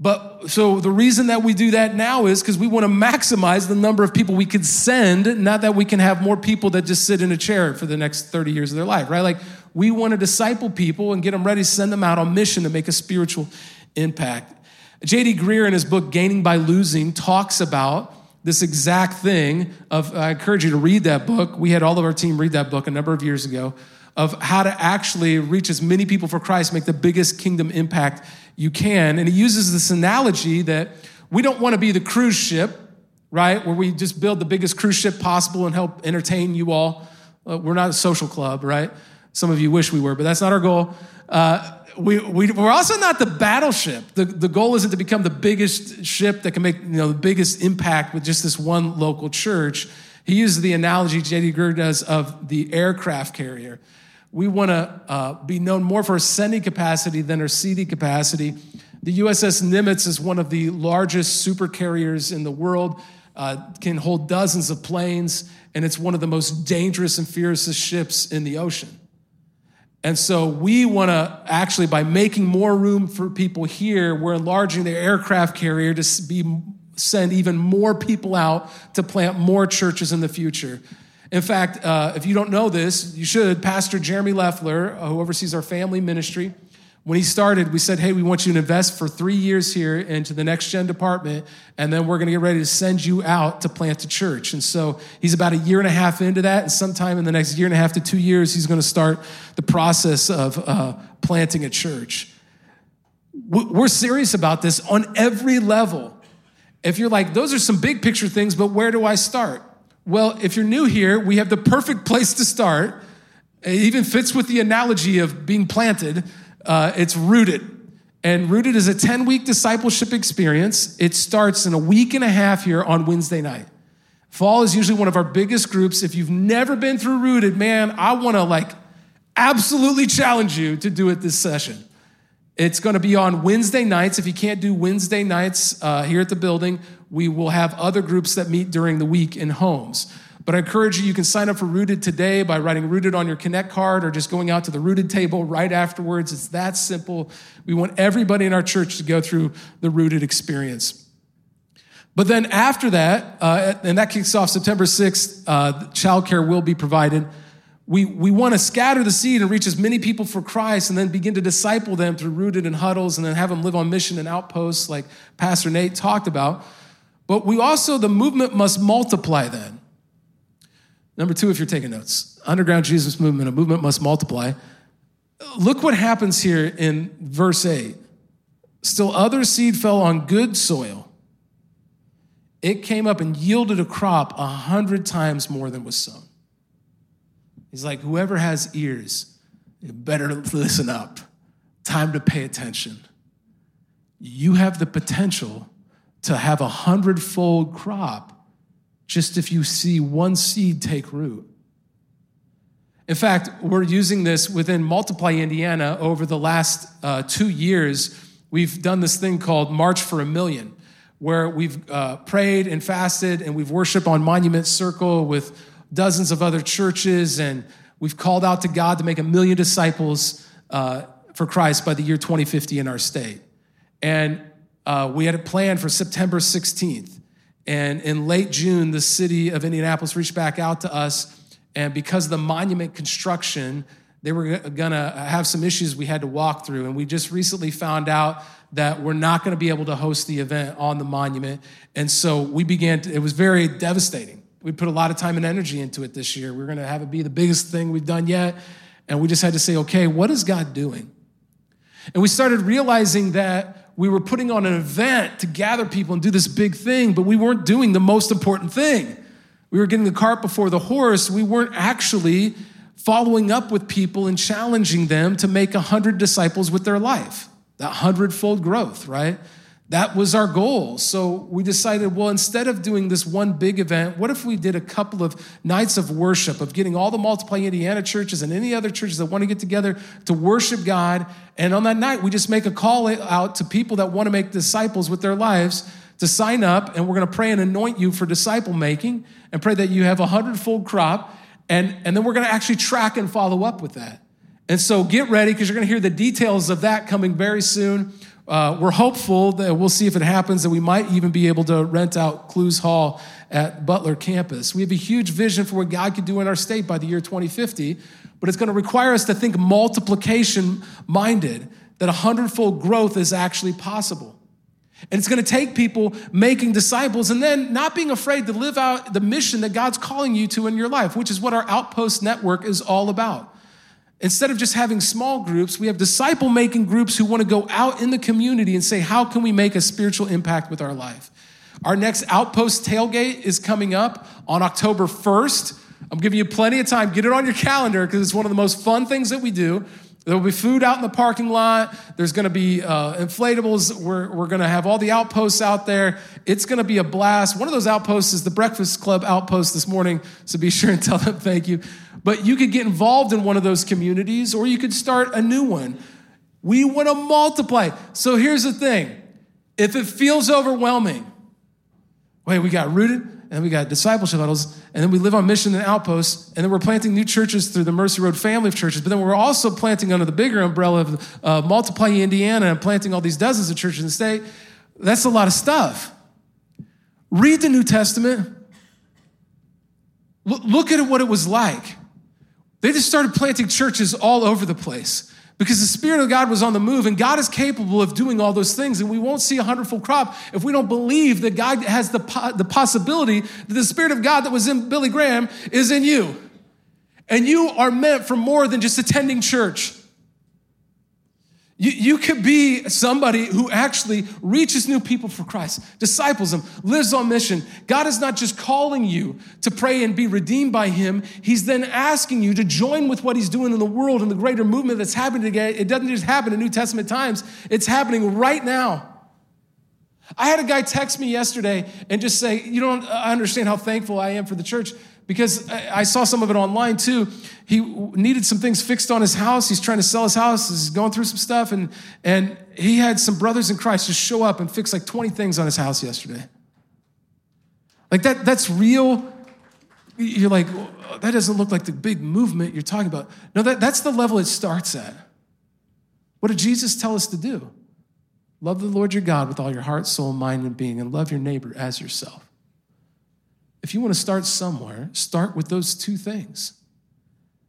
[0.00, 3.68] But so the reason that we do that now is because we want to maximize
[3.68, 6.82] the number of people we could send, not that we can have more people that
[6.82, 9.20] just sit in a chair for the next 30 years of their life, right?
[9.20, 9.36] Like
[9.74, 12.62] we want to disciple people and get them ready to send them out on mission
[12.62, 13.46] to make a spiritual
[13.94, 14.54] impact.
[15.04, 15.36] J.D.
[15.36, 20.64] Greear, in his book Gaining by Losing talks about this exact thing of I encourage
[20.64, 21.58] you to read that book.
[21.58, 23.74] We had all of our team read that book a number of years ago
[24.20, 28.28] of how to actually reach as many people for Christ, make the biggest kingdom impact
[28.54, 29.18] you can.
[29.18, 30.90] And he uses this analogy that
[31.30, 32.78] we don't want to be the cruise ship,
[33.30, 33.64] right?
[33.64, 37.08] Where we just build the biggest cruise ship possible and help entertain you all.
[37.48, 38.90] Uh, we're not a social club, right?
[39.32, 40.94] Some of you wish we were, but that's not our goal.
[41.26, 44.04] Uh, we, we, we're also not the battleship.
[44.16, 47.18] The, the goal isn't to become the biggest ship that can make you know, the
[47.18, 49.88] biggest impact with just this one local church.
[50.26, 51.54] He uses the analogy J.D.
[51.54, 53.80] Greear does of the aircraft carrier
[54.32, 58.54] We want to uh, be known more for our sending capacity than our seeding capacity.
[59.02, 63.00] The USS Nimitz is one of the largest super carriers in the world,
[63.34, 67.80] uh, can hold dozens of planes, and it's one of the most dangerous and fiercest
[67.80, 69.00] ships in the ocean.
[70.04, 74.84] And so we want to actually, by making more room for people here, we're enlarging
[74.84, 76.44] the aircraft carrier to be
[76.96, 80.80] send even more people out to plant more churches in the future.
[81.32, 83.62] In fact, uh, if you don't know this, you should.
[83.62, 86.52] Pastor Jeremy Leffler, uh, who oversees our family ministry,
[87.04, 89.98] when he started, we said, Hey, we want you to invest for three years here
[89.98, 91.46] into the next gen department,
[91.78, 94.52] and then we're going to get ready to send you out to plant a church.
[94.52, 97.32] And so he's about a year and a half into that, and sometime in the
[97.32, 99.20] next year and a half to two years, he's going to start
[99.56, 102.34] the process of uh, planting a church.
[103.32, 106.16] We're serious about this on every level.
[106.82, 109.62] If you're like, those are some big picture things, but where do I start?
[110.06, 113.02] Well, if you're new here, we have the perfect place to start.
[113.62, 116.24] It even fits with the analogy of being planted.
[116.64, 117.76] Uh, it's rooted.
[118.22, 120.98] And Rooted is a 10 week discipleship experience.
[121.00, 123.66] It starts in a week and a half here on Wednesday night.
[124.28, 126.02] Fall is usually one of our biggest groups.
[126.02, 128.70] If you've never been through Rooted, man, I want to like
[129.36, 131.84] absolutely challenge you to do it this session.
[132.60, 134.18] It's going to be on Wednesday nights.
[134.18, 136.78] If you can't do Wednesday nights uh, here at the building,
[137.10, 140.14] we will have other groups that meet during the week in homes.
[140.44, 143.26] But I encourage you, you can sign up for Rooted today by writing Rooted on
[143.26, 146.34] your Connect card or just going out to the Rooted table right afterwards.
[146.34, 147.30] It's that simple.
[147.64, 151.08] We want everybody in our church to go through the Rooted experience.
[152.14, 156.74] But then after that, uh, and that kicks off September 6th, uh, childcare will be
[156.74, 157.26] provided
[157.90, 160.96] we, we want to scatter the seed and reach as many people for Christ and
[160.96, 163.90] then begin to disciple them through rooted in huddles and then have them live on
[163.90, 165.04] mission and outposts like
[165.36, 166.64] Pastor Nate talked about.
[167.26, 169.80] But we also, the movement must multiply then.
[171.16, 174.52] Number two, if you're taking notes, underground Jesus movement, a movement must multiply.
[175.58, 177.96] Look what happens here in verse 8.
[178.82, 181.08] Still, other seed fell on good soil.
[182.62, 186.29] It came up and yielded a crop a hundred times more than was sown.
[187.70, 189.38] He's like, whoever has ears,
[189.82, 191.20] better listen up.
[191.84, 193.04] Time to pay attention.
[194.18, 195.68] You have the potential
[196.22, 198.46] to have a hundredfold crop
[199.06, 201.48] just if you see one seed take root.
[203.08, 208.16] In fact, we're using this within Multiply Indiana over the last uh, two years.
[208.52, 210.76] We've done this thing called March for a Million,
[211.18, 215.58] where we've uh, prayed and fasted and we've worshiped on Monument Circle with
[215.92, 217.64] dozens of other churches, and
[217.98, 221.02] we've called out to God to make a million disciples uh,
[221.34, 223.40] for Christ by the year 2050 in our state.
[224.02, 224.40] And
[224.86, 227.20] uh, we had it planned for September 16th.
[227.66, 231.36] And in late June, the city of Indianapolis reached back out to us.
[231.74, 233.84] And because of the monument construction,
[234.22, 236.86] they were going to have some issues we had to walk through.
[236.86, 240.26] And we just recently found out that we're not going to be able to host
[240.26, 241.62] the event on the monument.
[241.94, 245.36] And so we began to, it was very devastating we put a lot of time
[245.36, 246.52] and energy into it this year.
[246.52, 248.56] We are going to have it be the biggest thing we've done yet.
[249.08, 251.10] And we just had to say, okay, what is God doing?
[252.14, 256.22] And we started realizing that we were putting on an event to gather people and
[256.22, 259.16] do this big thing, but we weren't doing the most important thing.
[259.70, 261.30] We were getting the cart before the horse.
[261.30, 262.54] We weren't actually
[262.96, 267.48] following up with people and challenging them to make a hundred disciples with their life.
[267.78, 269.38] That hundredfold growth, right?
[269.90, 270.98] That was our goal.
[270.98, 274.76] So we decided, well, instead of doing this one big event, what if we did
[274.76, 278.72] a couple of nights of worship, of getting all the Multiply Indiana churches and any
[278.72, 281.26] other churches that want to get together to worship God?
[281.58, 284.30] And on that night, we just make a call out to people that want to
[284.30, 286.96] make disciples with their lives to sign up.
[286.96, 290.04] And we're going to pray and anoint you for disciple making and pray that you
[290.04, 291.36] have a hundredfold crop.
[291.68, 294.22] And, and then we're going to actually track and follow up with that.
[294.68, 297.60] And so get ready because you're going to hear the details of that coming very
[297.60, 298.12] soon.
[298.50, 301.62] Uh, we're hopeful that we'll see if it happens that we might even be able
[301.62, 304.74] to rent out Clowes Hall at Butler campus.
[304.74, 307.06] We have a huge vision for what God could do in our state by the
[307.06, 307.96] year 2050,
[308.40, 313.32] but it's going to require us to think multiplication minded, that a hundredfold growth is
[313.32, 314.36] actually possible.
[315.12, 318.76] And it's going to take people making disciples and then not being afraid to live
[318.76, 321.64] out the mission that God's calling you to in your life, which is what our
[321.68, 323.49] Outpost Network is all about.
[324.22, 327.66] Instead of just having small groups, we have disciple making groups who want to go
[327.70, 330.92] out in the community and say, How can we make a spiritual impact with our
[330.92, 331.30] life?
[331.84, 335.78] Our next Outpost tailgate is coming up on October 1st.
[336.10, 337.12] I'm giving you plenty of time.
[337.12, 339.50] Get it on your calendar because it's one of the most fun things that we
[339.50, 339.86] do.
[340.26, 341.94] There will be food out in the parking lot.
[342.18, 343.94] There's going to be uh, inflatables.
[343.94, 346.18] We're, we're going to have all the outposts out there.
[346.44, 347.58] It's going to be a blast.
[347.58, 351.02] One of those outposts is the Breakfast Club outpost this morning, so be sure and
[351.02, 351.80] tell them thank you.
[352.22, 355.40] But you could get involved in one of those communities or you could start a
[355.40, 355.98] new one.
[356.62, 357.90] We want to multiply.
[358.12, 359.16] So here's the thing
[359.76, 361.30] if it feels overwhelming,
[362.44, 365.74] wait, we got rooted, and we got discipleship huddles, and then we live on mission
[365.74, 369.00] and outposts, and then we're planting new churches through the Mercy Road family of churches,
[369.00, 373.12] but then we're also planting under the bigger umbrella of uh, Multiply Indiana and planting
[373.12, 374.42] all these dozens of churches in the state.
[374.98, 376.12] That's a lot of stuff.
[377.30, 378.56] Read the New Testament.
[380.44, 381.96] Look at what it was like.
[382.80, 386.62] They just started planting churches all over the place because the Spirit of God was
[386.62, 389.00] on the move, and God is capable of doing all those things.
[389.02, 392.20] And we won't see a hundredfold crop if we don't believe that God has the,
[392.20, 396.02] po- the possibility that the Spirit of God that was in Billy Graham is in
[396.02, 396.34] you.
[397.28, 399.94] And you are meant for more than just attending church.
[401.80, 407.14] You, you could be somebody who actually reaches new people for Christ, disciples them, lives
[407.14, 407.62] on mission.
[407.86, 411.84] God is not just calling you to pray and be redeemed by Him, He's then
[411.84, 414.98] asking you to join with what He's doing in the world and the greater movement
[414.98, 415.74] that's happening today.
[415.74, 419.06] It doesn't just happen in New Testament times, it's happening right now.
[420.36, 424.20] I had a guy text me yesterday and just say, You don't understand how thankful
[424.20, 424.92] I am for the church
[425.30, 427.28] because I saw some of it online too.
[427.64, 429.68] He needed some things fixed on his house.
[429.68, 430.70] He's trying to sell his house.
[430.70, 431.90] He's going through some stuff, and
[432.24, 435.60] and he had some brothers in Christ just show up and fix like 20 things
[435.60, 436.42] on his house yesterday.
[438.10, 439.22] Like that, that's real.
[440.16, 440.66] You're like,
[441.20, 443.30] that doesn't look like the big movement you're talking about.
[443.54, 445.14] No, that, that's the level it starts at.
[446.40, 447.70] What did Jesus tell us to do?
[448.60, 451.30] Love the Lord your God with all your heart, soul, mind, and being, and love
[451.30, 452.49] your neighbor as yourself.
[453.90, 456.74] If you want to start somewhere, start with those two things.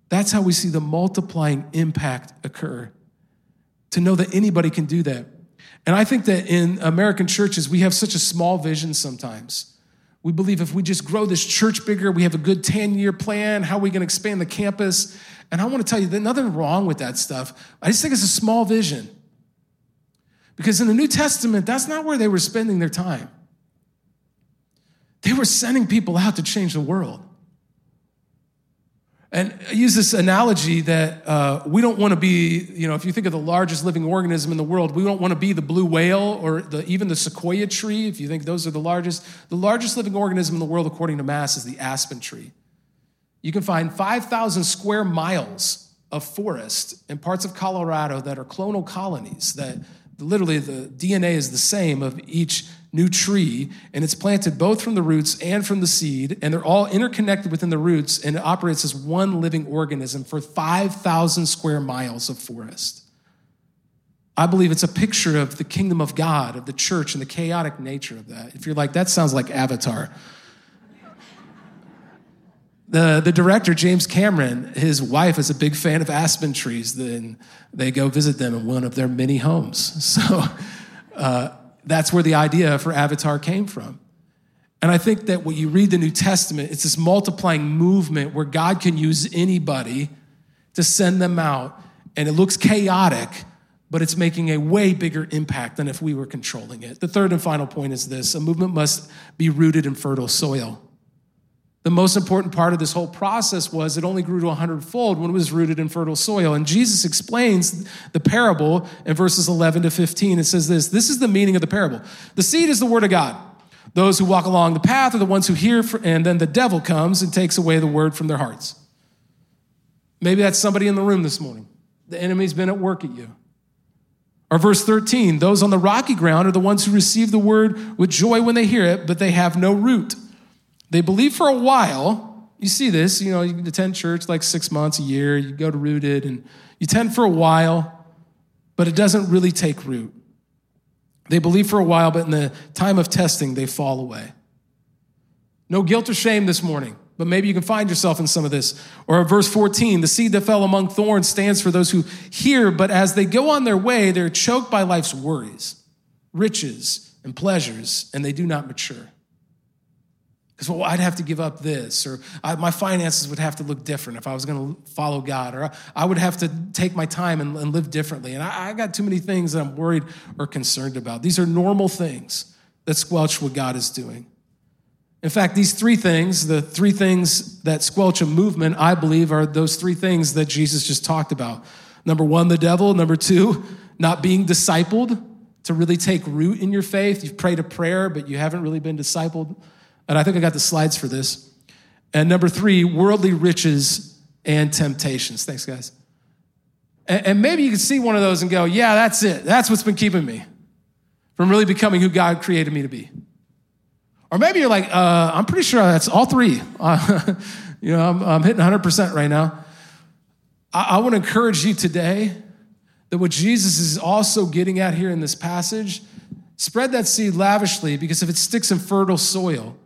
[0.10, 2.92] That's how we see the multiplying impact occur.
[3.90, 5.26] To know that anybody can do that.
[5.88, 9.76] And I think that in American churches, we have such a small vision sometimes.
[10.22, 13.14] We believe if we just grow this church bigger, we have a good 10 year
[13.14, 15.18] plan, how are we going to expand the campus?
[15.52, 17.74] And I want to tell you, there's nothing wrong with that stuff.
[17.82, 19.10] I just think it's a small vision.
[20.56, 23.28] Because in the New Testament, that's not where they were spending their time.
[25.22, 27.24] They were sending people out to change the world.
[29.34, 33.06] And I use this analogy that uh, we don't want to be, you know, if
[33.06, 35.54] you think of the largest living organism in the world, we don't want to be
[35.54, 38.80] the blue whale or the, even the sequoia tree, if you think those are the
[38.80, 39.26] largest.
[39.48, 42.52] The largest living organism in the world, according to Mass, is the aspen tree.
[43.42, 48.86] You can find 5,000 square miles of forest in parts of Colorado that are clonal
[48.86, 49.78] colonies that
[50.20, 54.96] literally the DNA is the same of each new tree, and it's planted both from
[54.96, 58.42] the roots and from the seed, and they're all interconnected within the roots, and it
[58.44, 63.04] operates as one living organism for 5,000 square miles of forest.
[64.36, 67.26] I believe it's a picture of the kingdom of God, of the church, and the
[67.26, 68.56] chaotic nature of that.
[68.56, 70.10] If you're like, that sounds like Avatar.
[72.90, 76.96] The, the director, James Cameron, his wife is a big fan of aspen trees.
[76.96, 77.40] Then
[77.74, 80.18] they go visit them in one of their many homes.
[80.22, 80.44] So
[81.16, 84.00] uh, that's where the idea for Avatar came from.
[84.82, 88.46] And I think that when you read the New Testament, it's this multiplying movement where
[88.46, 90.10] God can use anybody
[90.74, 91.80] to send them out.
[92.18, 93.30] And it looks chaotic,
[93.92, 97.00] but it's making a way bigger impact than if we were controlling it.
[97.00, 100.82] The third and final point is this a movement must be rooted in fertile soil.
[101.84, 105.18] The most important part of this whole process was it only grew to a hundredfold
[105.18, 106.54] when it was rooted in fertile soil.
[106.54, 110.38] And Jesus explains the parable in verses 11 to 15.
[110.38, 112.02] It says this This is the meaning of the parable.
[112.36, 113.36] The seed is the word of God.
[113.94, 116.80] Those who walk along the path are the ones who hear, and then the devil
[116.80, 118.76] comes and takes away the word from their hearts.
[120.22, 121.68] Maybe that's somebody in the room this morning.
[122.08, 123.36] The enemy's been at work at you.
[124.52, 127.98] Or verse 13, those on the rocky ground are the ones who receive the word
[127.98, 130.14] with joy when they hear it, but they have no root.
[130.92, 132.52] They believe for a while.
[132.60, 135.72] You see this, you know, you attend church like six months, a year, you go
[135.72, 136.44] to rooted, and
[136.80, 138.06] you attend for a while,
[138.76, 140.14] but it doesn't really take root.
[141.30, 144.34] They believe for a while, but in the time of testing, they fall away.
[145.70, 148.52] No guilt or shame this morning, but maybe you can find yourself in some of
[148.52, 148.80] this.
[149.08, 152.92] Or verse 14, the seed that fell among thorns stands for those who hear, but
[152.92, 155.82] as they go on their way, they're choked by life's worries,
[156.34, 159.08] riches, and pleasures, and they do not mature.
[160.62, 163.64] Because well, I'd have to give up this, or I, my finances would have to
[163.64, 166.96] look different if I was going to follow God, or I would have to take
[166.96, 168.36] my time and, and live differently.
[168.36, 170.04] And I, I got too many things that I'm worried
[170.38, 171.24] or concerned about.
[171.24, 172.56] These are normal things
[172.86, 174.28] that squelch what God is doing.
[175.24, 179.48] In fact, these three things, the three things that squelch a movement, I believe, are
[179.48, 181.66] those three things that Jesus just talked about.
[182.06, 182.94] Number one, the devil.
[182.94, 183.64] Number two,
[183.98, 185.28] not being discipled
[185.64, 187.24] to really take root in your faith.
[187.24, 189.56] You've prayed a prayer, but you haven't really been discipled.
[190.12, 191.50] And I think I got the slides for this.
[192.14, 195.46] And number three, worldly riches and temptations.
[195.46, 195.94] Thanks, guys.
[197.08, 199.46] And, and maybe you can see one of those and go, yeah, that's it.
[199.46, 200.44] That's what's been keeping me
[201.38, 203.10] from really becoming who God created me to be.
[204.30, 206.62] Or maybe you're like, uh, I'm pretty sure that's all three.
[207.84, 209.66] You know, I'm, I'm, hitting 100% right now.
[210.74, 212.36] I, I want to encourage you today
[213.12, 216.04] that what Jesus is also getting at here in this passage,
[216.58, 219.78] spread that seed lavishly because if it sticks in fertile soil,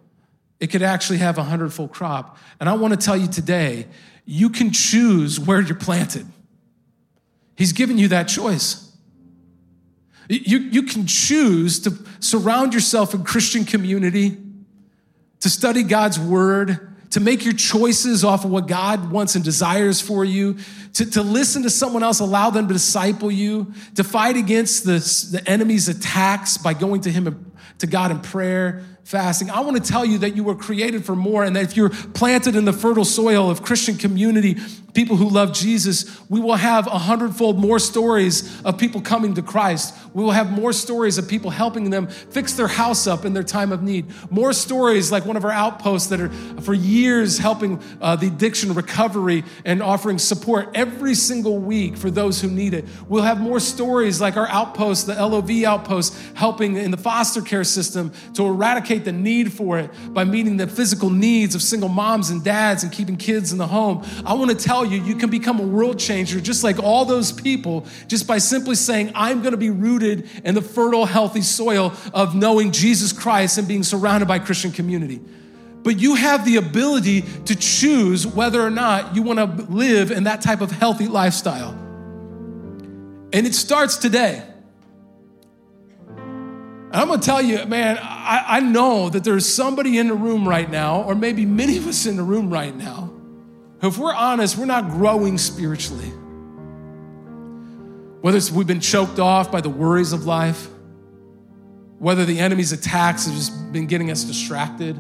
[0.60, 2.38] it could actually have a hundredfold crop.
[2.60, 3.88] And I want to tell you today,
[4.26, 6.26] you can choose where you're planted.
[7.56, 8.82] He's given you that choice.
[10.28, 14.38] You, you can choose to surround yourself in Christian community,
[15.42, 20.02] to study God's word, to make your choices off of what God wants and desires
[20.02, 20.58] for you,
[20.94, 24.98] to, to listen to someone else, allow them to disciple you, to fight against the,
[25.32, 29.52] the enemy's attacks by going to Him, to God in prayer, fasting.
[29.52, 31.90] I want to tell you that you were created for more and that if you're
[31.90, 34.58] planted in the fertile soil of Christian community,
[34.96, 39.44] people who love Jesus, we will have a hundredfold more stories of people coming to
[39.44, 39.94] Christ.
[40.14, 43.44] We will have more stories of people helping them fix their house up in their
[43.44, 44.06] time of need.
[44.32, 46.30] More stories like one of our outposts that are
[46.62, 52.42] for years helping uh, the addiction recovery and offering support every single week for those
[52.42, 52.86] who need it.
[53.10, 57.66] We'll have more stories like our outpost, the LOV outpost, helping in the foster care
[57.66, 62.30] system to eradicate the need for it by meeting the physical needs of single moms
[62.30, 64.06] and dads and keeping kids in the home.
[64.26, 67.32] I want to tell you, you can become a world changer just like all those
[67.32, 71.94] people, just by simply saying, I'm going to be rooted in the fertile, healthy soil
[72.14, 75.20] of knowing Jesus Christ and being surrounded by Christian community.
[75.84, 80.24] But you have the ability to choose whether or not you want to live in
[80.24, 81.72] that type of healthy lifestyle.
[83.32, 84.44] And it starts today.
[86.96, 90.48] And I'm gonna tell you, man, I, I, know that there's somebody in the room
[90.48, 93.12] right now, or maybe many of us in the room right now,
[93.82, 96.08] if we're honest, we're not growing spiritually.
[98.22, 100.70] Whether it's we've been choked off by the worries of life,
[102.00, 104.96] whether the enemy's attacks have just been getting us distracted,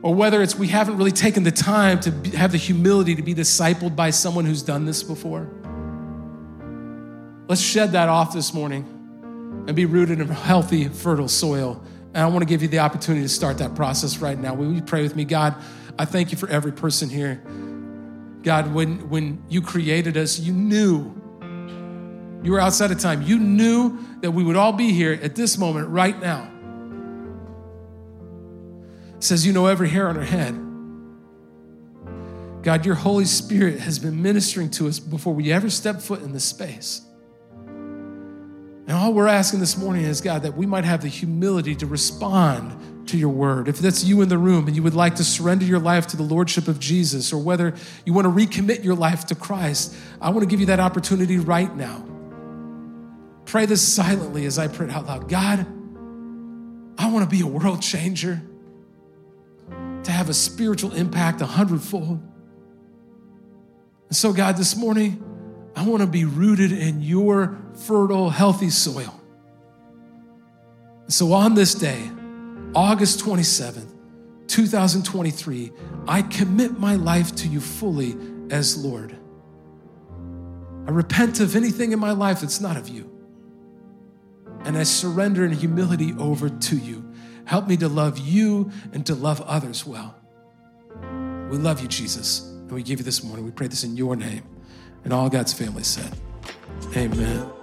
[0.00, 3.34] or whether it's we haven't really taken the time to have the humility to be
[3.34, 5.50] discipled by someone who's done this before.
[7.48, 9.01] Let's shed that off this morning
[9.66, 11.82] and be rooted in healthy, fertile soil.
[12.14, 14.54] And I want to give you the opportunity to start that process right now.
[14.54, 15.24] Will you pray with me?
[15.24, 15.54] God,
[15.98, 17.42] I thank you for every person here.
[18.42, 21.14] God, when, when you created us, you knew
[22.42, 23.22] you were outside of time.
[23.22, 26.50] You knew that we would all be here at this moment right now.
[29.16, 30.58] It says you know every hair on our head.
[32.62, 36.32] God, your Holy Spirit has been ministering to us before we ever step foot in
[36.32, 37.02] this space.
[39.02, 43.08] All we're asking this morning is, God, that we might have the humility to respond
[43.08, 43.66] to your word.
[43.66, 46.16] If that's you in the room and you would like to surrender your life to
[46.16, 47.74] the Lordship of Jesus, or whether
[48.06, 51.38] you want to recommit your life to Christ, I want to give you that opportunity
[51.38, 52.06] right now.
[53.44, 55.28] Pray this silently as I pray it out loud.
[55.28, 55.66] God,
[56.96, 58.40] I want to be a world changer,
[60.04, 62.22] to have a spiritual impact a hundredfold.
[64.06, 65.31] And so, God, this morning,
[65.74, 69.18] I want to be rooted in your fertile, healthy soil.
[71.08, 72.10] So, on this day,
[72.74, 73.92] August 27th,
[74.46, 75.72] 2023,
[76.06, 78.16] I commit my life to you fully
[78.50, 79.16] as Lord.
[80.86, 83.08] I repent of anything in my life that's not of you.
[84.64, 87.12] And I surrender in humility over to you.
[87.44, 90.14] Help me to love you and to love others well.
[91.50, 93.44] We love you, Jesus, and we give you this morning.
[93.44, 94.44] We pray this in your name.
[95.04, 96.12] And all God's family said,
[96.96, 97.61] Amen.